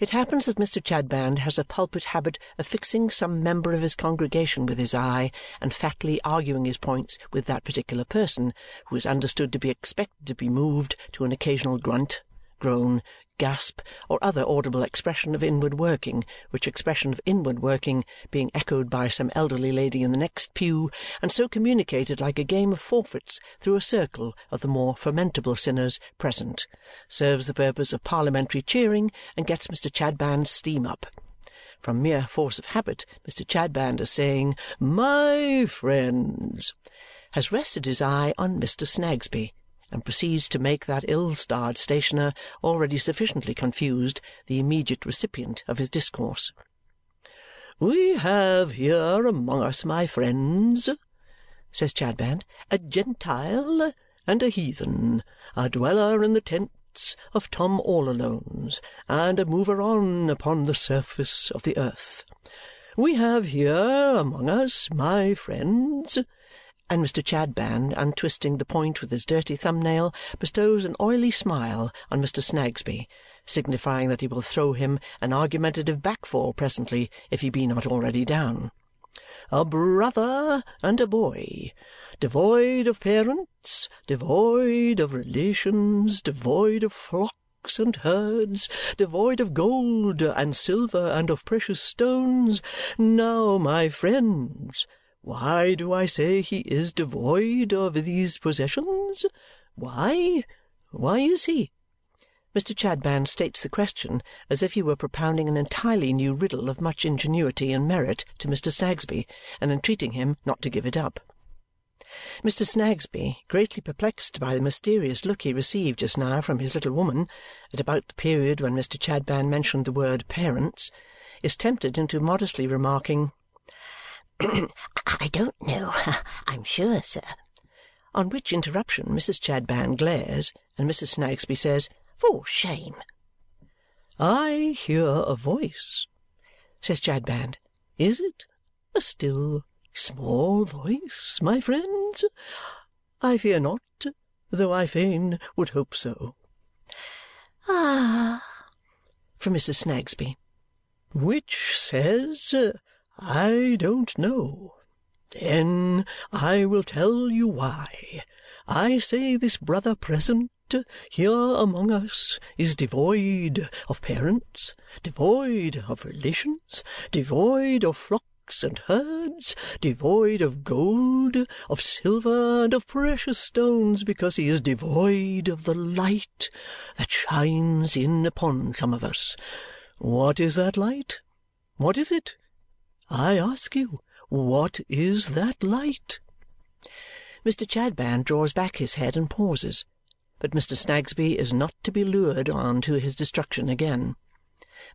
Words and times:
It 0.00 0.10
happens 0.10 0.46
that 0.46 0.56
Mr. 0.56 0.82
Chadband 0.82 1.40
has 1.40 1.58
a 1.58 1.64
pulpit 1.64 2.04
habit 2.04 2.38
of 2.56 2.66
fixing 2.66 3.10
some 3.10 3.42
member 3.42 3.74
of 3.74 3.82
his 3.82 3.94
congregation 3.94 4.64
with 4.64 4.78
his 4.78 4.94
eye 4.94 5.30
and 5.60 5.74
fatly 5.74 6.22
arguing 6.24 6.64
his 6.64 6.78
points 6.78 7.18
with 7.34 7.44
that 7.44 7.64
particular 7.64 8.06
person, 8.06 8.54
who 8.86 8.96
is 8.96 9.04
understood 9.04 9.52
to 9.52 9.58
be 9.58 9.68
expected 9.68 10.26
to 10.26 10.34
be 10.34 10.48
moved 10.48 10.96
to 11.12 11.24
an 11.24 11.32
occasional 11.32 11.76
grunt, 11.76 12.22
groan, 12.60 13.02
gasp, 13.40 13.80
or 14.06 14.18
other 14.20 14.44
audible 14.46 14.82
expression 14.82 15.34
of 15.34 15.42
inward 15.42 15.72
working, 15.78 16.22
which 16.50 16.68
expression 16.68 17.10
of 17.10 17.20
inward 17.24 17.60
working, 17.60 18.04
being 18.30 18.50
echoed 18.52 18.90
by 18.90 19.08
some 19.08 19.30
elderly 19.34 19.72
lady 19.72 20.02
in 20.02 20.12
the 20.12 20.18
next 20.18 20.52
pew 20.52 20.90
and 21.22 21.32
so 21.32 21.48
communicated 21.48 22.20
like 22.20 22.38
a 22.38 22.44
game 22.44 22.70
of 22.70 22.78
forfeits 22.78 23.40
through 23.58 23.76
a 23.76 23.80
circle 23.80 24.36
of 24.50 24.60
the 24.60 24.68
more 24.68 24.94
fermentable 24.94 25.58
sinners 25.58 25.98
present, 26.18 26.66
serves 27.08 27.46
the 27.46 27.54
purpose 27.54 27.94
of 27.94 28.04
parliamentary 28.04 28.60
cheering 28.60 29.10
and 29.38 29.46
gets 29.46 29.68
Mr. 29.68 29.90
Chadband's 29.90 30.50
steam 30.50 30.86
up. 30.86 31.06
From 31.80 32.02
mere 32.02 32.26
force 32.26 32.58
of 32.58 32.66
habit, 32.66 33.06
Mr. 33.26 33.46
Chadband, 33.46 34.02
as 34.02 34.10
saying 34.10 34.54
"My 34.78 35.64
friends," 35.64 36.74
has 37.30 37.50
rested 37.50 37.86
his 37.86 38.02
eye 38.02 38.34
on 38.36 38.60
Mr. 38.60 38.86
Snagsby 38.86 39.54
and 39.90 40.04
proceeds 40.04 40.48
to 40.48 40.58
make 40.58 40.86
that 40.86 41.04
ill-starred 41.08 41.76
stationer, 41.76 42.32
already 42.62 42.98
sufficiently 42.98 43.54
confused, 43.54 44.20
the 44.46 44.58
immediate 44.58 45.04
recipient 45.04 45.64
of 45.66 45.78
his 45.78 45.90
discourse. 45.90 46.52
"We 47.78 48.16
have 48.16 48.72
here 48.72 49.26
among 49.26 49.62
us, 49.62 49.84
my 49.84 50.06
friends," 50.06 50.88
says 51.72 51.92
Chadband, 51.92 52.42
"a 52.70 52.78
Gentile 52.78 53.92
and 54.26 54.42
a 54.42 54.48
heathen, 54.48 55.22
a 55.56 55.68
dweller 55.68 56.22
in 56.22 56.34
the 56.34 56.40
tents 56.40 57.16
of 57.32 57.50
Tom 57.50 57.80
all 57.80 58.08
Alone's, 58.08 58.80
and 59.08 59.38
a 59.38 59.46
mover 59.46 59.80
on 59.80 60.28
upon 60.28 60.64
the 60.64 60.74
surface 60.74 61.50
of 61.50 61.62
the 61.62 61.76
earth. 61.76 62.24
We 62.96 63.14
have 63.14 63.46
here 63.46 63.74
among 64.16 64.50
us, 64.50 64.90
my 64.90 65.34
friends 65.34 66.18
and 66.90 67.04
Mr. 67.04 67.22
Chadband, 67.22 67.94
untwisting 67.96 68.56
the 68.56 68.64
point 68.64 69.00
with 69.00 69.12
his 69.12 69.24
dirty 69.24 69.54
thumb-nail, 69.54 70.12
bestows 70.40 70.84
an 70.84 70.96
oily 71.00 71.30
smile 71.30 71.92
on 72.10 72.20
Mr. 72.20 72.42
Snagsby, 72.42 73.06
signifying 73.46 74.08
that 74.08 74.20
he 74.20 74.26
will 74.26 74.42
throw 74.42 74.72
him 74.72 74.98
an 75.20 75.32
argumentative 75.32 75.98
backfall 75.98 76.54
presently 76.54 77.08
if 77.30 77.42
he 77.42 77.48
be 77.48 77.68
not 77.68 77.86
already 77.86 78.24
down. 78.24 78.72
A 79.52 79.64
brother 79.64 80.64
and 80.82 81.00
a 81.00 81.06
boy, 81.06 81.72
devoid 82.18 82.88
of 82.88 82.98
parents, 82.98 83.88
devoid 84.08 84.98
of 84.98 85.14
relations, 85.14 86.20
devoid 86.20 86.82
of 86.82 86.92
flocks 86.92 87.78
and 87.78 87.94
herds, 87.96 88.68
devoid 88.96 89.38
of 89.38 89.54
gold 89.54 90.22
and 90.22 90.56
silver 90.56 91.08
and 91.12 91.30
of 91.30 91.44
precious 91.44 91.80
stones. 91.80 92.60
Now, 92.98 93.58
my 93.58 93.88
friends, 93.88 94.88
why 95.22 95.74
do 95.74 95.92
I 95.92 96.06
say 96.06 96.40
he 96.40 96.60
is 96.60 96.92
devoid 96.92 97.72
of 97.72 97.92
these 97.92 98.38
possessions? 98.38 99.26
Why? 99.74 100.44
Why 100.90 101.18
is 101.18 101.44
he?" 101.44 101.72
Mr. 102.54 102.74
Chadband 102.74 103.28
states 103.28 103.62
the 103.62 103.68
question 103.68 104.22
as 104.48 104.62
if 104.62 104.72
he 104.72 104.82
were 104.82 104.96
propounding 104.96 105.48
an 105.48 105.56
entirely 105.56 106.12
new 106.12 106.34
riddle 106.34 106.68
of 106.68 106.80
much 106.80 107.04
ingenuity 107.04 107.72
and 107.72 107.86
merit 107.86 108.24
to 108.38 108.48
Mr. 108.48 108.72
Snagsby 108.72 109.26
and 109.60 109.70
entreating 109.70 110.12
him 110.12 110.36
not 110.44 110.60
to 110.62 110.70
give 110.70 110.84
it 110.84 110.96
up. 110.96 111.20
Mr. 112.42 112.66
Snagsby, 112.66 113.44
greatly 113.46 113.80
perplexed 113.80 114.40
by 114.40 114.54
the 114.54 114.60
mysterious 114.60 115.24
look 115.24 115.42
he 115.42 115.52
received 115.52 116.00
just 116.00 116.18
now 116.18 116.40
from 116.40 116.58
his 116.58 116.74
little 116.74 116.92
woman 116.92 117.28
at 117.72 117.78
about 117.78 118.08
the 118.08 118.14
period 118.14 118.60
when 118.60 118.74
Mr. 118.74 118.98
Chadband 118.98 119.48
mentioned 119.48 119.84
the 119.84 119.92
word 119.92 120.26
parents, 120.26 120.90
is 121.42 121.56
tempted 121.56 121.96
into 121.96 122.18
modestly 122.18 122.66
remarking. 122.66 123.30
I 125.20 125.28
don't 125.32 125.60
know, 125.60 125.92
I'm 126.46 126.64
sure, 126.64 127.02
sir. 127.02 127.20
On 128.14 128.30
which 128.30 128.52
interruption 128.52 129.06
Mrs. 129.06 129.38
Chadband 129.38 129.98
glares, 129.98 130.52
and 130.78 130.88
Mrs. 130.88 131.08
Snagsby 131.08 131.54
says, 131.54 131.88
For 132.16 132.44
shame! 132.46 132.96
I 134.18 134.74
hear 134.78 135.06
a 135.06 135.34
voice, 135.34 136.06
says 136.80 137.00
Chadband. 137.00 137.56
Is 137.98 138.18
it 138.20 138.46
a 138.94 139.00
still, 139.00 139.64
small 139.92 140.64
voice, 140.64 141.38
my 141.42 141.60
friends? 141.60 142.24
I 143.20 143.36
fear 143.36 143.60
not, 143.60 143.82
though 144.50 144.72
I 144.72 144.86
fain 144.86 145.38
would 145.56 145.70
hope 145.70 145.94
so. 145.94 146.34
Ah! 147.68 148.42
From 149.38 149.54
Mrs. 149.54 149.84
Snagsby. 149.84 150.36
Which 151.12 151.78
says 151.78 152.54
I 153.22 153.76
don't 153.78 154.16
know. 154.18 154.76
Then 155.30 156.06
I 156.32 156.64
will 156.64 156.82
tell 156.82 157.30
you 157.30 157.46
why. 157.46 158.24
I 158.66 158.98
say 158.98 159.36
this 159.36 159.58
brother 159.58 159.94
present 159.94 160.50
here 161.10 161.32
among 161.32 161.90
us 161.90 162.38
is 162.56 162.74
devoid 162.74 163.68
of 163.88 164.00
parents, 164.00 164.74
devoid 165.02 165.84
of 165.88 166.04
relations, 166.04 166.82
devoid 167.10 167.84
of 167.84 167.96
flocks 167.96 168.62
and 168.62 168.78
herds, 168.86 169.54
devoid 169.80 170.40
of 170.40 170.64
gold, 170.64 171.36
of 171.68 171.80
silver, 171.80 172.64
and 172.64 172.72
of 172.72 172.86
precious 172.86 173.38
stones, 173.38 174.02
because 174.02 174.36
he 174.36 174.48
is 174.48 174.60
devoid 174.60 175.48
of 175.48 175.64
the 175.64 175.74
light 175.74 176.48
that 176.96 177.10
shines 177.10 177.96
in 177.96 178.24
upon 178.24 178.72
some 178.72 178.94
of 178.94 179.04
us. 179.04 179.36
What 179.98 180.40
is 180.40 180.54
that 180.54 180.76
light? 180.76 181.20
What 181.76 181.98
is 181.98 182.10
it? 182.10 182.36
I 183.12 183.38
ask 183.38 183.74
you, 183.74 183.98
what 184.28 184.78
is 184.88 185.30
that 185.30 185.64
light? 185.64 186.20
Mr. 187.44 187.66
Chadband 187.66 188.24
draws 188.24 188.52
back 188.52 188.76
his 188.76 188.94
head 188.94 189.16
and 189.16 189.28
pauses, 189.28 189.84
but 190.38 190.52
Mr. 190.52 190.76
Snagsby 190.76 191.36
is 191.36 191.52
not 191.52 191.74
to 191.82 191.90
be 191.90 192.04
lured 192.04 192.48
on 192.48 192.80
to 192.82 192.94
his 192.94 193.16
destruction 193.16 193.68
again. 193.68 194.14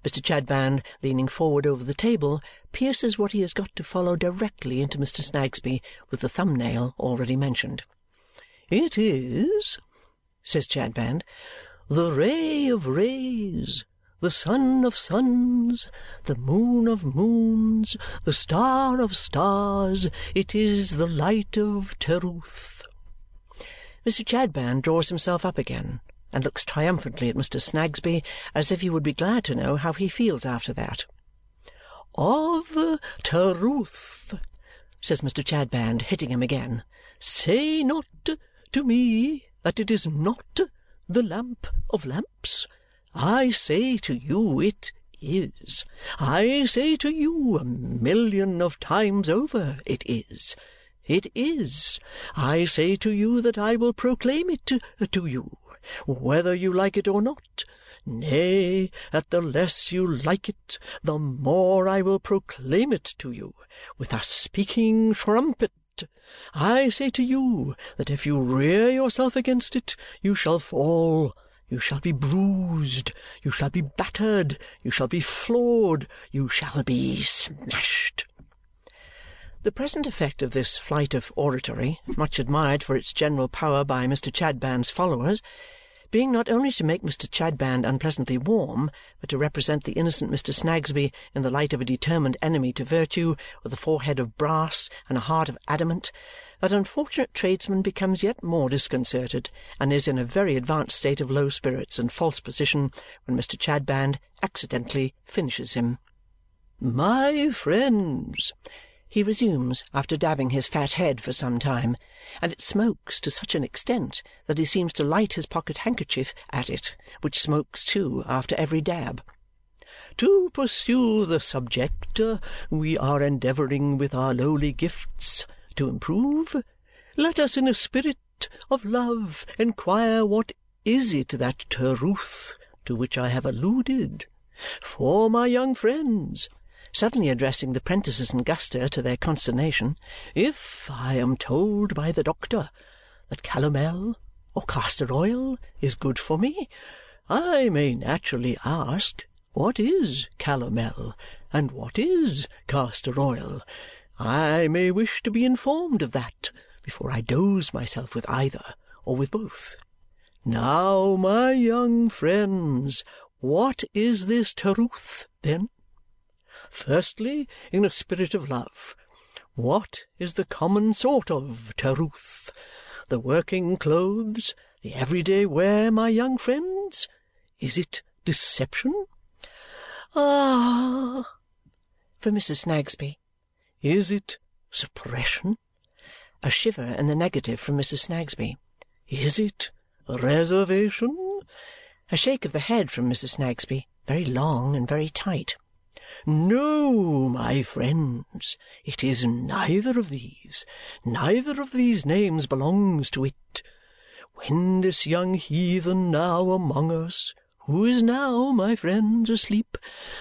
Mr. 0.02 0.22
Chadband, 0.24 0.81
leaning 1.04 1.28
forward 1.28 1.68
over 1.68 1.84
the 1.84 1.94
table, 1.94 2.42
pierces 2.72 3.20
what 3.20 3.34
he 3.34 3.42
has 3.42 3.52
got 3.52 3.75
to 3.75 3.84
follow 3.84 4.16
directly 4.16 4.81
into 4.81 4.98
Mr. 4.98 5.22
Snagsby 5.22 5.81
with 6.09 6.22
the 6.22 6.30
thumb-nail 6.30 6.96
already 6.98 7.36
mentioned. 7.36 7.84
"It 8.70 8.98
is," 8.98 9.78
says 10.42 10.68
Chadband, 10.68 11.24
"the 11.90 12.14
ray 12.14 12.70
of 12.70 12.88
rays 12.88 13.84
the 14.25 14.31
sun 14.31 14.84
of 14.84 14.97
suns, 14.97 15.88
the 16.24 16.34
moon 16.34 16.88
of 16.88 17.03
moons, 17.03 17.96
the 18.24 18.34
star 18.34 19.00
of 19.00 19.16
stars. 19.16 20.09
It 20.34 20.56
is 20.56 20.97
the 20.97 21.06
light 21.06 21.59
of 21.59 21.96
Terewth." 22.00 22.81
Mr. 24.03 24.25
Chadband 24.25 24.81
draws 24.81 25.09
himself 25.09 25.46
up 25.46 25.59
again 25.59 26.00
and 26.34 26.44
looks 26.44 26.66
triumphantly 26.66 27.30
at 27.30 27.36
Mr. 27.36 27.62
Snagsby 27.62 28.24
as 28.56 28.72
if 28.72 28.81
he 28.81 28.90
would 28.90 29.03
be 29.03 29.13
glad 29.13 29.44
to 29.44 29.53
know 29.53 29.75
how 29.75 29.94
he 29.94 30.08
feels 30.08 30.44
after 30.44 30.74
that. 30.74 31.06
"Of 32.16 32.75
Terewth," 33.22 34.34
says 35.02 35.22
Mr. 35.22 35.44
Chadband, 35.46 36.02
hitting 36.02 36.31
him 36.31 36.42
again. 36.42 36.84
"Say 37.19 37.84
not 37.84 38.07
to 38.72 38.84
me 38.84 39.46
that 39.62 39.80
it 39.80 39.92
is 39.92 40.07
not 40.07 40.62
the 41.07 41.22
lamp 41.22 41.68
of 41.92 42.07
lamps. 42.07 42.66
I 43.18 43.50
say 43.50 43.98
to 44.00 44.14
you 44.14 44.59
it 44.59 44.92
is. 45.22 45.86
I 46.20 46.66
say 46.66 46.98
to 46.98 47.09
you 47.09 47.58
a 47.58 47.64
million 47.64 48.62
of 48.62 48.78
times 48.81 49.30
over 49.30 49.80
it 49.86 50.03
is. 50.06 50.53
It 51.06 51.31
is. 51.34 51.98
I 52.36 52.66
say 52.66 52.98
to 52.98 53.12
you 53.12 53.42
that 53.42 53.58
I 53.58 53.78
will 53.78 53.94
proclaim 53.94 54.50
it 54.50 54.66
to 55.12 55.25
you, 55.25 55.58
whether 56.06 56.54
you 56.54 56.74
like 56.74 56.98
it 56.98 57.08
or 57.08 57.22
not. 57.22 57.64
Nay, 58.06 58.92
that 59.14 59.30
the 59.30 59.42
less 59.42 59.94
you 59.94 60.06
like 60.06 60.50
it, 60.50 60.78
the 61.01 61.18
more 61.18 61.88
I 61.88 62.01
will 62.01 62.19
proclaim 62.19 62.92
it 62.92 63.16
to 63.19 63.31
you, 63.31 63.56
with 63.98 64.13
a 64.13 64.24
speaking 64.24 65.13
trumpet. 65.13 65.72
I 66.54 66.89
say 66.89 67.10
to 67.12 67.24
you 67.24 67.75
that 67.95 68.10
if 68.10 68.25
you 68.25 68.42
rear 68.42 68.89
yourself 68.89 69.38
against 69.38 69.74
it, 69.75 69.95
you 70.22 70.36
shall 70.36 70.60
fall 70.60 71.34
you 71.69 71.79
shall 71.79 72.00
be 72.00 72.12
bruised, 72.12 73.12
you 73.44 73.51
shall 73.51 73.69
be 73.69 73.81
battered, 73.81 74.59
you 74.83 74.91
shall 74.91 75.07
be 75.07 75.19
floored, 75.19 76.07
you 76.31 76.47
shall 76.47 76.83
be 76.83 77.21
smashed. 77.23 78.25
The 79.63 79.71
present 79.71 80.06
effect 80.06 80.44
of 80.44 80.51
this 80.51 80.77
flight 80.77 81.13
of 81.15 81.33
oratory, 81.35 82.00
much 82.06 82.38
admired 82.38 82.83
for 82.83 82.95
its 82.95 83.12
general 83.12 83.47
power 83.47 83.83
by 83.83 84.06
Mr. 84.06 84.31
Chadband's 84.31 84.91
followers, 84.91 85.41
being 86.15 86.31
not 86.31 86.47
only 86.47 86.71
to 86.71 86.85
make 86.85 87.01
Mr. 87.01 87.29
Chadband 87.29 87.85
unpleasantly 87.85 88.38
warm, 88.38 88.89
but 89.19 89.29
to 89.29 89.38
represent 89.38 89.83
the 89.83 89.91
innocent 89.91 90.31
Mr. 90.31 90.53
Snagsby 90.53 91.12
in 91.35 91.41
the 91.41 91.50
light 91.50 91.73
of 91.73 91.81
a 91.81 91.83
determined 91.83 92.38
enemy 92.41 92.71
to 92.71 92.85
virtue, 92.85 93.35
with 93.63 93.73
a 93.73 93.75
forehead 93.75 94.17
of 94.17 94.38
brass 94.38 94.89
and 95.09 95.17
a 95.17 95.27
heart 95.27 95.50
of 95.50 95.57
adamant, 95.67 96.13
that 96.62 96.71
unfortunate 96.71 97.33
tradesman 97.33 97.81
becomes 97.81 98.23
yet 98.23 98.41
more 98.41 98.69
disconcerted 98.69 99.50
and 99.77 99.91
is 99.91 100.07
in 100.07 100.17
a 100.17 100.23
very 100.23 100.56
advanced 100.56 100.97
state 100.97 101.19
of 101.19 101.29
low 101.29 101.50
spirits 101.50 102.00
and 102.00 102.13
false 102.13 102.39
position 102.39 102.94
when 103.25 103.38
Mr. 103.38 103.59
Chadband 103.59 104.17
accidentally 104.41 105.13
finishes 105.25 105.73
him. 105.73 105.97
"My 106.79 107.50
friends," 107.50 108.53
he 109.15 109.23
resumes 109.23 109.85
after 109.94 110.17
dabbing 110.17 110.50
his 110.50 110.67
fat 110.67 110.91
head 110.91 111.21
for 111.21 111.31
some 111.31 111.57
time, 111.57 111.95
and 112.41 112.51
it 112.51 112.62
smokes 112.62 113.21
to 113.21 113.31
such 113.31 113.56
an 113.56 113.63
extent 113.63 114.21
that 114.45 114.57
he 114.57 114.65
seems 114.65 114.91
to 114.91 115.06
light 115.06 115.35
his 115.35 115.45
pocket-handkerchief 115.45 116.33
at 116.50 116.69
it, 116.69 116.97
which 117.21 117.39
smokes 117.39 117.85
too 117.85 118.21
after 118.27 118.53
every 118.57 118.81
dab. 118.81 119.23
"To 120.17 120.50
pursue 120.50 121.25
the 121.25 121.39
subject, 121.39 122.19
uh, 122.19 122.39
we 122.69 122.97
are 122.97 123.21
endeavouring 123.21 123.97
with 123.97 124.13
our 124.13 124.33
lowly 124.33 124.73
gifts 124.73 125.45
to 125.77 125.88
improve, 125.88 126.53
let 127.15 127.39
us 127.39 127.56
in 127.56 127.69
a 127.69 127.73
spirit 127.73 128.50
of 128.69 128.83
love 128.83 129.45
inquire 129.57 130.25
what 130.25 130.51
is 130.83 131.13
it 131.13 131.29
that 131.29 131.65
Terewth 131.69 132.53
to 132.83 132.94
which 132.97 133.17
I 133.17 133.29
have 133.29 133.45
alluded. 133.45 134.25
For 134.81 135.29
my 135.29 135.47
young 135.47 135.73
friends," 135.73 136.50
suddenly 136.95 137.27
addressing 137.27 137.74
the 137.74 137.81
'prentices 137.81 138.31
and 138.31 138.45
Guster 138.45 138.89
to 138.89 139.01
their 139.01 139.18
consternation, 139.18 139.97
"if 140.33 140.89
I 140.89 141.15
am 141.15 141.36
told 141.36 141.94
by 141.94 142.13
the 142.13 142.24
doctor 142.24 142.69
that 143.27 143.44
calomel 143.44 144.15
or 144.53 144.63
castor 144.63 145.12
oil 145.12 145.57
is 145.81 145.95
good 145.95 146.18
for 146.18 146.38
me, 146.38 146.69
I 147.27 147.68
may 147.68 147.95
naturally 147.95 148.57
ask 148.63 149.25
what 149.51 149.77
is 149.77 150.27
calomel 150.39 151.13
and 151.51 151.71
what 151.71 152.00
is 152.00 152.47
castor 152.68 153.19
oil. 153.19 153.62
I 154.18 154.69
may 154.69 154.89
wish 154.89 155.21
to 155.24 155.31
be 155.31 155.44
informed 155.44 156.01
of 156.01 156.13
that 156.13 156.51
before 156.81 157.12
I 157.12 157.19
dose 157.19 157.74
myself 157.74 158.15
with 158.15 158.30
either 158.30 158.74
or 159.03 159.18
with 159.18 159.31
both. 159.31 159.75
Now, 160.45 161.18
my 161.18 161.51
young 161.51 162.07
friends, 162.07 163.03
what 163.39 163.83
is 163.94 164.27
this 164.27 164.53
Terewth, 164.53 165.27
then? 165.41 165.68
Firstly, 166.75 167.48
in 167.72 167.86
a 167.86 167.89
spirit 167.89 168.33
of 168.36 168.50
love, 168.50 168.98
what 169.56 170.04
is 170.19 170.33
the 170.33 170.44
common 170.44 170.94
sort 170.94 171.31
of 171.31 171.74
Terewth? 171.77 172.51
The 173.07 173.18
working 173.18 173.77
clothes, 173.77 174.54
the 174.81 174.94
everyday 174.94 175.45
wear, 175.45 175.89
my 175.89 176.10
young 176.10 176.38
friends? 176.38 177.07
Is 177.62 177.77
it 177.77 178.04
deception? 178.25 179.06
Ah! 180.13 181.24
For 182.19 182.30
Mrs. 182.30 182.66
Snagsby. 182.66 183.19
Is 183.81 184.12
it 184.12 184.38
suppression? 184.69 185.57
A 186.44 186.50
shiver 186.50 186.83
in 186.83 187.07
the 187.07 187.16
negative 187.16 187.62
from 187.62 187.77
Mrs. 187.77 188.10
Snagsby. 188.10 188.57
Is 189.07 189.39
it 189.39 189.72
reservation? 190.10 191.39
A 192.12 192.18
shake 192.18 192.44
of 192.44 192.51
the 192.51 192.60
head 192.60 192.92
from 192.92 193.10
Mrs. 193.10 193.38
Snagsby, 193.38 193.88
very 194.07 194.25
long 194.25 194.75
and 194.75 194.86
very 194.86 195.07
tight. 195.07 195.56
No, 196.27 197.30
my 197.30 197.62
friends, 197.62 198.57
it 198.83 199.04
is 199.04 199.25
neither 199.25 200.00
of 200.00 200.10
these. 200.10 200.66
Neither 201.06 201.62
of 201.62 201.72
these 201.72 202.06
names 202.06 202.48
belongs 202.48 203.12
to 203.12 203.25
it. 203.25 203.62
When 204.33 204.81
this 204.81 205.06
young 205.06 205.36
heathen 205.36 206.10
now 206.10 206.50
among 206.51 206.92
us 206.92 207.33
who 207.68 207.86
is 207.86 208.01
now, 208.01 208.51
my 208.51 208.75
friends, 208.75 209.30
asleep, 209.30 209.77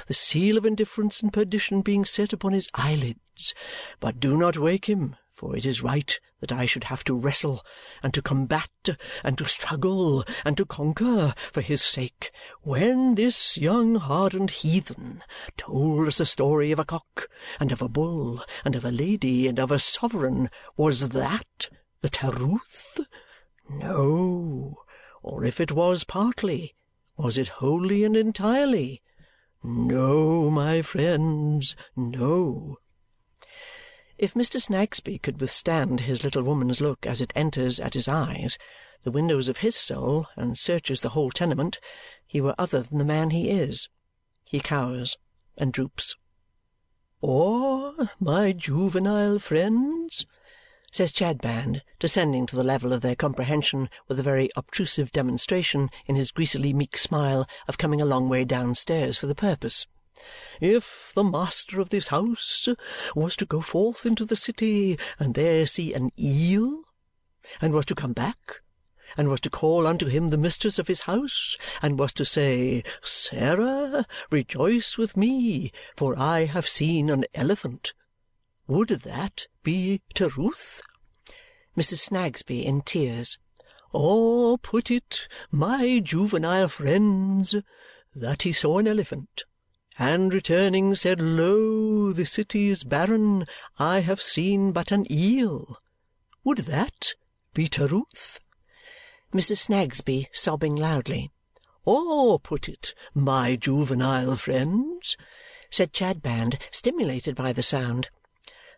the 0.07 0.15
seal 0.15 0.59
of 0.59 0.67
indifference 0.67 1.23
and 1.23 1.33
perdition 1.33 1.81
being 1.81 2.05
set 2.05 2.33
upon 2.33 2.53
his 2.53 2.69
eyelids. 2.75 3.55
But 3.99 4.21
do 4.21 4.37
not 4.37 4.59
wake 4.59 4.87
him, 4.87 5.17
for 5.45 5.55
it 5.55 5.67
is 5.67 5.83
right 5.83 6.19
that 6.41 6.53
I 6.53 6.65
should 6.65 6.85
have 6.85 7.05
to 7.05 7.15
wrestle, 7.15 7.63
and 8.03 8.15
to 8.15 8.23
combat, 8.23 8.97
and 9.23 9.37
to 9.37 9.45
struggle, 9.45 10.25
and 10.43 10.57
to 10.57 10.65
conquer 10.65 11.35
for 11.53 11.61
his 11.61 11.83
sake. 11.83 12.31
When 12.63 13.15
this 13.15 13.59
young 13.59 13.97
hardened 13.97 14.51
heathen 14.51 15.23
told 15.59 16.09
us 16.09 16.17
the 16.17 16.25
story 16.25 16.73
of 16.73 16.79
a 16.79 16.85
cock, 16.87 17.27
and 17.61 17.71
of 17.73 17.83
a 17.83 17.91
bull, 17.91 18.43
and 18.65 18.75
of 18.75 18.87
a 18.87 18.91
lady, 18.91 19.47
and 19.47 19.59
of 19.59 19.71
a 19.71 19.79
sovereign, 19.79 20.49
was 20.79 21.11
that 21.11 21.69
the 22.01 22.09
Terewth? 22.09 23.01
No. 23.69 24.77
Or 25.23 25.45
if 25.45 25.61
it 25.61 25.73
was 25.73 26.05
partly, 26.05 26.75
was 27.19 27.37
it 27.37 27.49
wholly 27.61 28.03
and 28.03 28.17
entirely? 28.17 29.03
No, 29.63 30.49
my 30.49 30.81
friends, 30.81 31.77
no. 31.95 32.79
If 34.17 34.35
Mr. 34.35 34.61
Snagsby 34.61 35.19
could 35.19 35.41
withstand 35.41 36.01
his 36.01 36.23
little 36.23 36.45
woman's 36.45 36.81
look 36.81 37.05
as 37.05 37.21
it 37.21 37.33
enters 37.35 37.81
at 37.81 37.95
his 37.95 38.07
eyes, 38.07 38.57
the 39.03 39.11
windows 39.11 39.49
of 39.49 39.59
his 39.59 39.75
soul, 39.75 40.29
and 40.37 40.57
searches 40.57 41.01
the 41.01 41.11
whole 41.11 41.31
tenement, 41.31 41.81
he 42.25 42.41
were 42.41 42.55
other 42.57 42.83
than 42.83 42.99
the 42.99 43.05
man 43.05 43.31
he 43.31 43.51
is. 43.51 43.89
He 44.49 44.61
cowers 44.61 45.19
and 45.59 45.73
droops. 45.73 46.15
Or, 47.21 48.11
my 48.21 48.53
juvenile 48.53 49.41
friends, 49.41 50.27
says 50.93 51.13
Chadband, 51.13 51.83
descending 51.99 52.47
to 52.47 52.55
the 52.55 52.63
level 52.63 52.93
of 52.93 53.03
their 53.03 53.17
comprehension 53.17 53.91
with 54.07 54.21
a 54.21 54.23
very 54.23 54.49
obtrusive 54.55 55.11
demonstration 55.11 55.91
in 56.07 56.15
his 56.15 56.31
greasily 56.31 56.73
meek 56.73 56.97
smile 56.97 57.49
of 57.67 57.79
coming 57.79 58.01
a 58.01 58.07
long 58.07 58.29
way 58.29 58.45
downstairs 58.45 59.19
for 59.19 59.27
the 59.27 59.35
purpose. 59.35 59.89
If 60.61 61.11
the 61.17 61.25
master 61.25 61.81
of 61.81 61.89
this 61.89 62.07
house 62.07 62.69
was 63.17 63.35
to 63.35 63.45
go 63.45 63.61
forth 63.61 64.07
into 64.07 64.25
the 64.25 64.37
city 64.37 64.97
and 65.19 65.35
there 65.35 65.67
see 65.67 65.93
an 65.93 66.13
eel, 66.17 66.85
and 67.61 67.73
was 67.73 67.85
to 67.87 67.97
come 67.97 68.13
back, 68.13 68.63
and 69.17 69.29
was 69.29 69.41
to 69.41 69.51
call 69.51 69.89
unto 69.89 70.07
him 70.07 70.29
the 70.29 70.37
mistress 70.37 70.79
of 70.79 70.87
his 70.87 71.01
house, 71.01 71.57
and 71.83 71.99
was 71.99 72.13
to 72.13 72.25
say, 72.25 72.85
Sarah, 73.03 74.07
rejoice 74.31 74.97
with 74.97 75.17
me, 75.17 75.73
for 75.97 76.17
I 76.17 76.45
have 76.45 76.69
seen 76.69 77.11
an 77.11 77.25
elephant, 77.35 77.93
would 78.69 78.91
that 78.91 79.49
be 79.65 80.01
Terewth? 80.15 80.81
Mrs. 81.77 81.99
Snagsby 81.99 82.65
in 82.65 82.83
tears. 82.83 83.39
Or 83.91 84.59
put 84.59 84.91
it, 84.91 85.27
my 85.51 85.99
juvenile 85.99 86.69
friends, 86.69 87.57
that 88.15 88.43
he 88.43 88.53
saw 88.53 88.79
an 88.79 88.87
elephant, 88.87 89.43
and 89.99 90.35
returning 90.35 90.95
said, 90.95 91.21
Lo, 91.21 92.13
the 92.13 92.27
city 92.27 92.69
is 92.69 92.85
barren, 92.85 93.47
I 93.79 94.01
have 94.01 94.21
seen 94.21 94.73
but 94.73 94.91
an 94.91 95.11
eel. 95.11 95.79
Would 96.43 96.59
that 96.59 97.15
be 97.53 97.69
Terewth? 97.69 98.41
Mrs. 99.33 99.59
Snagsby 99.59 100.29
sobbing 100.33 100.77
loudly. 100.77 101.31
Or 101.85 102.41
put 102.41 102.69
it, 102.69 102.95
my 103.15 103.57
juvenile 103.57 104.37
friends, 104.37 105.17
said 105.71 105.93
Chadband, 105.93 106.59
stimulated 106.71 107.37
by 107.37 107.53
the 107.53 107.63
sound 107.63 108.09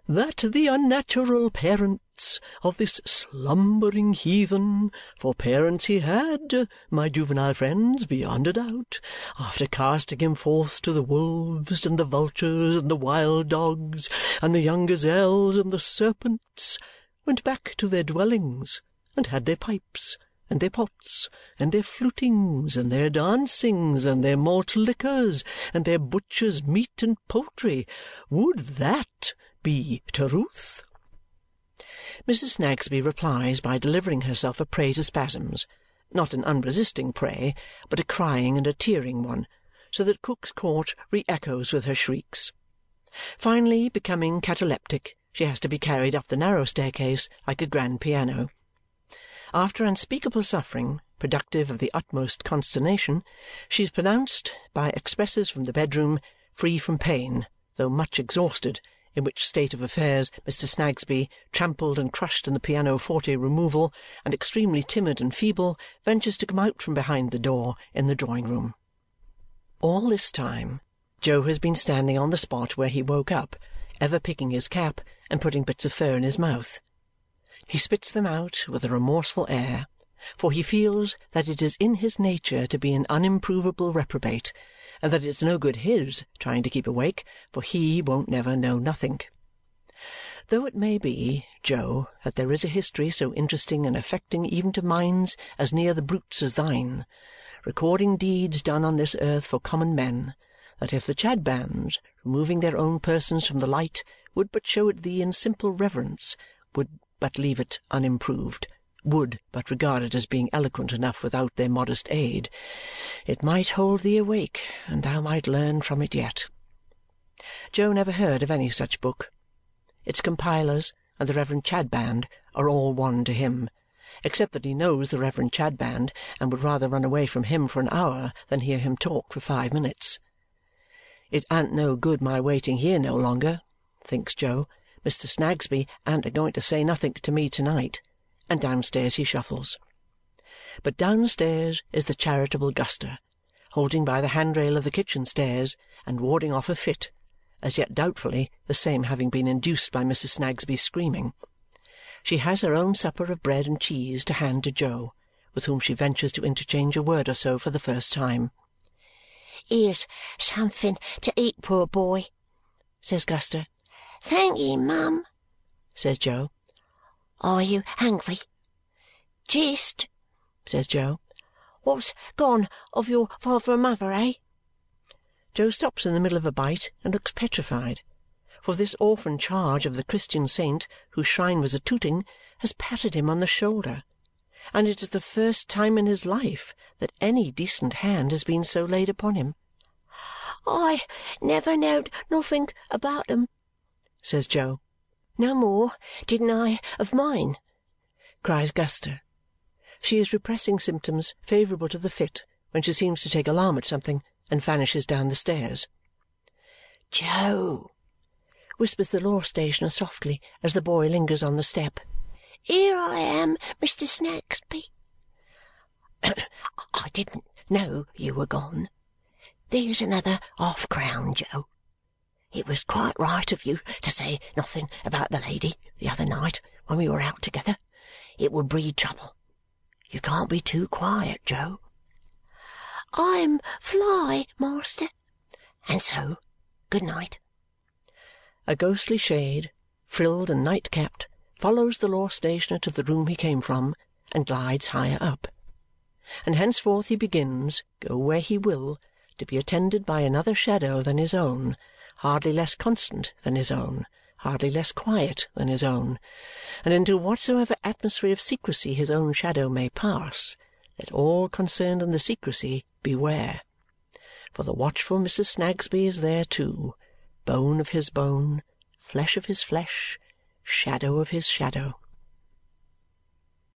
that 0.09 0.37
the 0.37 0.69
unnatural 0.69 1.51
parents 1.51 2.39
of 2.63 2.77
this 2.77 3.01
slumbering 3.05 4.13
heathen 4.13 4.91
for 5.19 5.35
parents 5.35 5.87
he 5.87 5.99
had, 5.99 6.69
my 6.91 7.09
juvenile 7.09 7.55
friends, 7.55 8.07
beyond 8.07 8.47
a 8.47 8.53
doubt, 8.53 9.01
after 9.39 9.67
casting 9.67 10.21
him 10.21 10.35
forth 10.35 10.81
to 10.81 10.93
the 10.93 11.03
wolves 11.03 11.85
and 11.85 11.99
the 11.99 12.05
vultures 12.05 12.77
and 12.77 12.91
the 12.91 12.97
wild 12.97 13.49
dogs 13.49 14.09
and 14.41 14.55
the 14.55 14.61
young 14.61 14.87
gazelles 14.87 15.57
and 15.57 15.73
the 15.73 15.81
serpents, 15.81 16.79
went 17.25 17.43
back 17.43 17.75
to 17.77 17.89
their 17.89 18.05
dwellings 18.05 18.83
and 19.17 19.27
had 19.29 19.45
their 19.45 19.57
pipes 19.57 20.17
and 20.49 20.61
their 20.61 20.71
pots, 20.71 21.29
and 21.59 21.73
their 21.73 21.83
flutings, 21.83 22.77
and 22.77 22.93
their 22.93 23.11
dancings, 23.11 24.05
and 24.05 24.23
their 24.23 24.37
malt 24.37 24.77
liquors, 24.77 25.43
and 25.75 25.85
their 25.85 25.99
butcher's 25.99 26.63
meat 26.63 27.03
and 27.03 27.17
poultry, 27.29 27.87
would 28.31 28.59
that 28.59 29.35
be 29.63 30.03
Terewth? 30.13 30.85
Mrs. 32.29 32.57
Snagsby 32.57 33.01
replies 33.01 33.61
by 33.61 33.79
delivering 33.79 34.23
herself 34.23 34.61
a 34.61 34.67
prey 34.67 34.93
to 34.93 35.03
spasms, 35.03 35.67
not 36.13 36.33
an 36.33 36.45
unresisting 36.45 37.13
prey, 37.13 37.55
but 37.89 38.01
a 38.01 38.05
crying 38.05 38.57
and 38.57 38.67
a 38.67 38.73
tearing 38.73 39.23
one, 39.23 39.47
so 39.91 40.05
that 40.05 40.23
Cook's 40.23 40.53
Court 40.53 40.95
re 41.11 41.25
echoes 41.29 41.73
with 41.73 41.85
her 41.85 41.95
shrieks. 41.95 42.53
Finally, 43.39 43.89
becoming 43.89 44.41
cataleptic, 44.41 45.17
she 45.33 45.45
has 45.45 45.61
to 45.61 45.69
be 45.69 45.79
carried 45.79 46.15
up 46.15 46.29
the 46.29 46.37
narrow 46.37 46.65
staircase 46.65 47.29
like 47.47 47.61
a 47.61 47.67
grand 47.67 48.01
piano. 48.01 48.49
After 49.57 49.87
unspeakable 49.87 50.43
suffering, 50.43 51.01
productive 51.19 51.71
of 51.71 51.79
the 51.79 51.91
utmost 51.95 52.45
consternation, 52.45 53.25
she 53.71 53.85
is 53.85 53.91
pronounced, 53.91 54.53
by 54.75 54.91
expresses 54.91 55.49
from 55.49 55.65
the 55.65 55.73
bedroom, 55.73 56.21
free 56.53 56.77
from 56.77 56.99
pain, 56.99 57.47
though 57.77 57.89
much 57.89 58.19
exhausted, 58.19 58.83
in 59.15 59.25
which 59.25 59.47
state 59.47 59.73
of 59.73 59.81
affairs 59.81 60.31
Mr. 60.47 60.69
Snagsby, 60.69 61.31
trampled 61.53 61.99
and 61.99 62.13
crushed 62.13 62.47
in 62.47 62.53
the 62.53 62.61
pianoforte 62.61 63.35
removal, 63.35 63.95
and 64.27 64.35
extremely 64.35 64.83
timid 64.83 65.23
and 65.23 65.35
feeble, 65.35 65.79
ventures 66.05 66.37
to 66.37 66.45
come 66.45 66.59
out 66.59 66.83
from 66.83 66.93
behind 66.93 67.31
the 67.31 67.39
door 67.39 67.77
in 67.95 68.09
the 68.09 68.15
drawing-room. 68.15 68.75
All 69.81 70.07
this 70.07 70.31
time 70.31 70.83
Jo 71.23 71.41
has 71.45 71.59
been 71.59 71.75
standing 71.75 72.19
on 72.19 72.29
the 72.29 72.37
spot 72.37 72.77
where 72.77 72.91
he 72.91 73.01
woke 73.01 73.33
up, 73.33 73.57
ever 74.03 74.21
picking 74.21 74.51
his 74.51 74.69
cap 74.69 75.01
and 75.31 75.41
putting 75.41 75.63
bits 75.63 75.87
of 75.87 75.95
fur 75.95 76.15
in 76.15 76.25
his 76.25 76.39
mouth. 76.39 76.79
He 77.67 77.79
spits 77.79 78.13
them 78.13 78.27
out 78.27 78.69
with 78.69 78.85
a 78.85 78.89
remorseful 78.89 79.47
air, 79.49 79.87
for 80.39 80.53
he 80.53 80.63
feels 80.63 81.17
that 81.33 81.49
it 81.49 81.61
is 81.61 81.77
in 81.81 81.97
his 81.97 82.19
nature 82.19 82.67
to 82.67 82.79
be 82.79 82.95
an 82.95 83.07
unimprovable 83.09 83.93
reprobate 83.93 84.53
and 85.03 85.13
that 85.13 85.25
it's 85.25 85.43
no 85.43 85.59
good 85.59 85.77
his 85.77 86.25
trying 86.39 86.63
to 86.63 86.71
keep 86.71 86.87
awake, 86.87 87.25
for 87.53 87.63
he 87.63 88.01
won't 88.01 88.29
never 88.29 88.57
know 88.57 88.79
nothink. 88.79 89.31
Though 90.49 90.65
it 90.65 90.75
may 90.75 90.97
be, 90.97 91.45
Jo, 91.63 92.09
that 92.25 92.37
there 92.37 92.53
is 92.53 92.65
a 92.65 92.69
history 92.69 93.11
so 93.11 93.35
interesting 93.35 93.85
and 93.85 93.97
affecting 93.97 94.47
even 94.47 94.73
to 94.73 94.83
minds 94.83 95.37
as 95.59 95.73
near 95.73 95.93
the 95.93 96.03
brutes 96.03 96.43
as 96.43 96.55
thine, 96.55 97.05
recording 97.65 98.17
deeds 98.17 98.63
done 98.63 98.85
on 98.85 98.97
this 98.97 99.17
earth 99.21 99.45
for 99.45 99.59
common 99.59 99.95
men, 99.95 100.35
that 100.79 100.93
if 100.93 101.05
the 101.05 101.15
Chadbands, 101.15 101.99
removing 102.25 102.61
their 102.61 102.77
own 102.77 103.01
persons 103.01 103.47
from 103.47 103.59
the 103.59 103.67
light, 103.67 104.05
would 104.35 104.53
but 104.53 104.67
show 104.67 104.89
it 104.89 105.03
thee 105.03 105.21
in 105.21 105.33
simple 105.33 105.73
reverence, 105.73 106.37
would 106.75 106.89
but 107.21 107.39
leave 107.39 107.59
it 107.59 107.81
unimproved, 107.91 108.67
would 109.05 109.39
but 109.53 109.71
regard 109.71 110.03
it 110.03 110.15
as 110.15 110.27
being 110.27 110.51
eloquent 110.53 110.93
enough 110.93 111.23
without 111.23 111.55
their 111.57 111.69
modest 111.69 112.09
aid, 112.11 112.51
it 113.25 113.43
might 113.43 113.71
hold 113.71 114.01
thee 114.01 114.17
awake, 114.17 114.63
and 114.87 115.03
thou 115.03 115.21
might 115.21 115.47
learn 115.47 115.81
from 115.81 116.03
it 116.03 116.15
yet. 116.15 116.49
Jo 117.73 117.93
never 117.93 118.13
heard 118.13 118.43
of 118.43 118.51
any 118.51 118.69
such 118.69 119.01
book. 119.01 119.31
Its 120.05 120.21
compilers 120.21 120.93
and 121.19 121.29
the 121.29 121.35
Reverend 121.35 121.65
Chadband 121.65 122.27
are 122.55 122.69
all 122.69 122.93
one 122.93 123.25
to 123.25 123.33
him, 123.33 123.71
except 124.25 124.53
that 124.53 124.65
he 124.65 124.75
knows 124.75 125.11
the 125.11 125.19
Reverend 125.19 125.53
Chadband 125.53 126.11
and 126.41 126.51
would 126.51 126.63
rather 126.63 126.89
run 126.89 127.05
away 127.05 127.27
from 127.27 127.45
him 127.45 127.69
for 127.69 127.81
an 127.81 127.89
hour 127.91 128.33
than 128.49 128.61
hear 128.61 128.79
him 128.79 128.97
talk 128.97 129.33
for 129.33 129.41
five 129.41 129.73
minutes. 129.73 130.19
It 131.31 131.45
an't 131.51 131.73
no 131.73 131.97
good 131.97 132.21
my 132.21 132.41
waiting 132.41 132.79
here 132.79 132.99
no 132.99 133.17
longer, 133.17 133.61
thinks 134.05 134.35
Jo. 134.35 134.67
Mr. 135.07 135.29
Snagsby 135.29 135.87
an't 136.05 136.27
a 136.27 136.31
going 136.31 136.53
to 136.53 136.61
say 136.61 136.83
nothink 136.83 137.21
to 137.21 137.31
me 137.31 137.49
to-night, 137.49 138.01
and 138.49 138.61
downstairs 138.61 139.15
he 139.15 139.23
shuffles. 139.23 139.79
But 140.83 140.97
downstairs 140.97 141.81
is 141.93 142.07
the 142.07 142.15
charitable 142.15 142.73
Guster, 142.73 143.19
holding 143.71 144.05
by 144.05 144.21
the 144.21 144.29
handrail 144.35 144.77
of 144.77 144.83
the 144.83 144.91
kitchen 144.91 145.25
stairs 145.25 145.77
and 146.07 146.21
warding 146.21 146.53
off 146.53 146.69
a 146.69 146.75
fit, 146.75 147.13
as 147.63 147.79
yet 147.79 147.95
doubtfully 147.95 148.51
the 148.67 148.75
same 148.75 149.05
having 149.05 149.31
been 149.31 149.47
induced 149.47 149.93
by 149.93 150.03
Mrs. 150.03 150.31
Snagsby's 150.31 150.83
screaming. 150.83 151.35
She 152.25 152.39
has 152.39 152.63
her 152.63 152.75
own 152.75 152.97
supper 152.97 153.31
of 153.31 153.45
bread 153.45 153.69
and 153.69 153.81
cheese 153.81 154.25
to 154.25 154.33
hand 154.35 154.65
to 154.65 154.73
Jo, 154.73 155.13
with 155.55 155.67
whom 155.67 155.79
she 155.79 155.95
ventures 155.95 156.33
to 156.33 156.45
interchange 156.45 156.97
a 156.97 157.03
word 157.03 157.29
or 157.29 157.35
so 157.35 157.61
for 157.61 157.71
the 157.71 157.79
first 157.79 158.13
time. 158.13 158.51
Here's 159.65 160.09
something 160.37 160.99
to 161.21 161.33
eat, 161.37 161.63
poor 161.63 161.87
boy, 161.87 162.27
says 163.01 163.25
Guster. 163.25 163.69
Thank 164.23 164.59
ye, 164.59 164.77
mum, 164.77 165.25
says 165.95 166.19
Jo. 166.19 166.51
Are 167.41 167.63
you 167.63 167.83
hungry? 167.87 168.39
Jist, 169.49 170.09
says 170.65 170.87
Jo. 170.87 171.21
What's 171.83 172.15
gone 172.37 172.69
of 172.93 173.09
your 173.09 173.29
father 173.41 173.75
and 173.75 173.83
mother, 173.83 174.11
eh? 174.13 174.33
Jo 175.55 175.71
stops 175.71 176.05
in 176.05 176.15
the 176.15 176.21
middle 176.21 176.37
of 176.37 176.45
a 176.45 176.53
bite 176.53 176.91
and 177.05 177.15
looks 177.15 177.33
petrified, 177.33 178.03
for 178.61 178.75
this 178.75 178.97
orphan 178.99 179.39
charge 179.39 179.87
of 179.87 179.95
the 179.95 180.05
Christian 180.05 180.49
saint 180.49 180.89
whose 181.11 181.29
shrine 181.29 181.61
was 181.61 181.75
a 181.75 181.81
Tooting 181.81 182.25
has 182.59 182.73
patted 182.73 183.15
him 183.15 183.31
on 183.31 183.41
the 183.41 183.47
shoulder, 183.47 184.03
and 184.75 184.89
it 184.89 185.03
is 185.03 185.11
the 185.11 185.21
first 185.21 185.69
time 185.69 185.97
in 185.97 186.07
his 186.07 186.27
life 186.27 186.75
that 186.99 187.13
any 187.21 187.53
decent 187.53 187.95
hand 187.95 188.33
has 188.33 188.43
been 188.43 188.65
so 188.65 188.85
laid 188.85 189.09
upon 189.09 189.37
him. 189.37 189.55
I 190.67 191.03
never 191.41 191.77
knowed 191.77 192.11
nothink 192.29 192.75
about 192.91 193.31
'em, 193.31 193.49
says 194.27 194.49
Jo. 194.49 194.81
No 195.39 195.55
more 195.55 195.93
didn't 196.27 196.51
I 196.51 196.81
of 196.99 197.15
mine, 197.15 197.59
cries 198.43 198.73
Guster. 198.73 199.21
She 200.01 200.19
is 200.19 200.33
repressing 200.33 200.81
symptoms 200.81 201.35
favourable 201.43 201.89
to 201.89 201.99
the 201.99 202.11
fit 202.11 202.45
when 202.73 202.83
she 202.83 202.93
seems 202.93 203.23
to 203.23 203.31
take 203.31 203.47
alarm 203.47 203.79
at 203.79 203.85
something 203.85 204.25
and 204.51 204.61
vanishes 204.61 205.07
down 205.07 205.29
the 205.29 205.37
stairs. 205.37 205.87
Jo, 207.13 207.93
whispers 208.79 209.11
the 209.11 209.23
law 209.23 209.43
stationer 209.43 209.91
softly 209.91 210.41
as 210.61 210.73
the 210.73 210.83
boy 210.83 211.07
lingers 211.07 211.45
on 211.45 211.55
the 211.55 211.63
step. 211.63 212.01
Here 212.61 212.97
I 212.97 213.21
am, 213.21 213.57
Mr. 213.81 214.09
Snagsby. 214.09 214.87
I 216.25 217.09
didn't 217.13 217.45
know 217.71 218.07
you 218.17 218.35
were 218.35 218.47
gone. 218.47 218.89
There's 219.71 220.01
another 220.01 220.41
half-crown, 220.59 221.35
Jo. 221.35 221.69
It 222.53 222.67
was 222.67 222.85
quite 222.85 223.19
right 223.19 223.51
of 223.53 223.67
you 223.67 223.81
to 224.03 224.11
say 224.11 224.41
nothing 224.57 224.89
about 225.05 225.31
the 225.31 225.41
lady 225.41 225.75
the 225.99 226.09
other 226.09 226.25
night 226.25 226.61
when 226.87 226.99
we 226.99 227.09
were 227.09 227.21
out 227.21 227.43
together. 227.43 227.77
It 228.39 228.53
would 228.53 228.69
breed 228.69 228.97
trouble. 228.97 229.35
You 230.11 230.21
can't 230.21 230.49
be 230.49 230.61
too 230.61 230.89
quiet, 230.89 231.41
Jo. 231.45 231.81
I'm 233.13 233.61
fly, 233.81 234.47
master. 234.59 235.09
And 235.89 236.01
so, 236.01 236.37
good 236.91 237.03
night. 237.03 237.39
A 238.67 238.77
ghostly 238.77 239.17
shade, 239.17 239.71
frilled 240.07 240.51
and 240.51 240.63
night-capped, 240.63 241.29
follows 241.59 241.99
the 241.99 242.09
law 242.09 242.29
stationer 242.29 242.79
to 242.81 242.91
the 242.91 243.05
room 243.05 243.27
he 243.27 243.37
came 243.37 243.61
from 243.61 243.95
and 244.33 244.47
glides 244.47 244.89
higher 244.89 245.19
up. 245.21 245.49
And 246.45 246.57
henceforth 246.57 247.09
he 247.09 247.17
begins, 247.17 247.83
go 248.01 248.17
where 248.17 248.41
he 248.41 248.59
will, 248.59 248.99
to 249.39 249.47
be 249.47 249.57
attended 249.57 250.05
by 250.05 250.21
another 250.21 250.55
shadow 250.55 251.03
than 251.03 251.19
his 251.19 251.35
own, 251.35 251.77
hardly 252.17 252.53
less 252.53 252.75
constant 252.75 253.33
than 253.43 253.57
his 253.57 253.71
own, 253.71 254.07
hardly 254.39 254.71
less 254.71 254.93
quiet 254.93 255.49
than 255.55 255.69
his 255.69 255.83
own, 255.83 256.19
and 256.85 256.95
into 256.95 257.17
whatsoever 257.17 257.75
atmosphere 257.85 258.33
of 258.33 258.41
secrecy 258.41 258.95
his 258.95 259.11
own 259.11 259.33
shadow 259.33 259.69
may 259.69 259.89
pass, 259.91 260.57
let 260.99 261.13
all 261.13 261.49
concerned 261.49 262.03
in 262.03 262.11
the 262.11 262.19
secrecy 262.19 262.85
beware. 263.03 263.61
For 264.53 264.63
the 264.63 264.73
watchful 264.73 265.19
Mrs. 265.19 265.47
Snagsby 265.47 266.07
is 266.07 266.21
there 266.21 266.45
too, 266.45 266.95
bone 267.45 267.81
of 267.81 267.91
his 267.91 268.09
bone, 268.11 268.63
flesh 268.99 269.37
of 269.37 269.47
his 269.47 269.63
flesh, 269.63 270.19
shadow 270.63 271.21
of 271.21 271.31
his 271.31 271.47
shadow. 271.47 271.99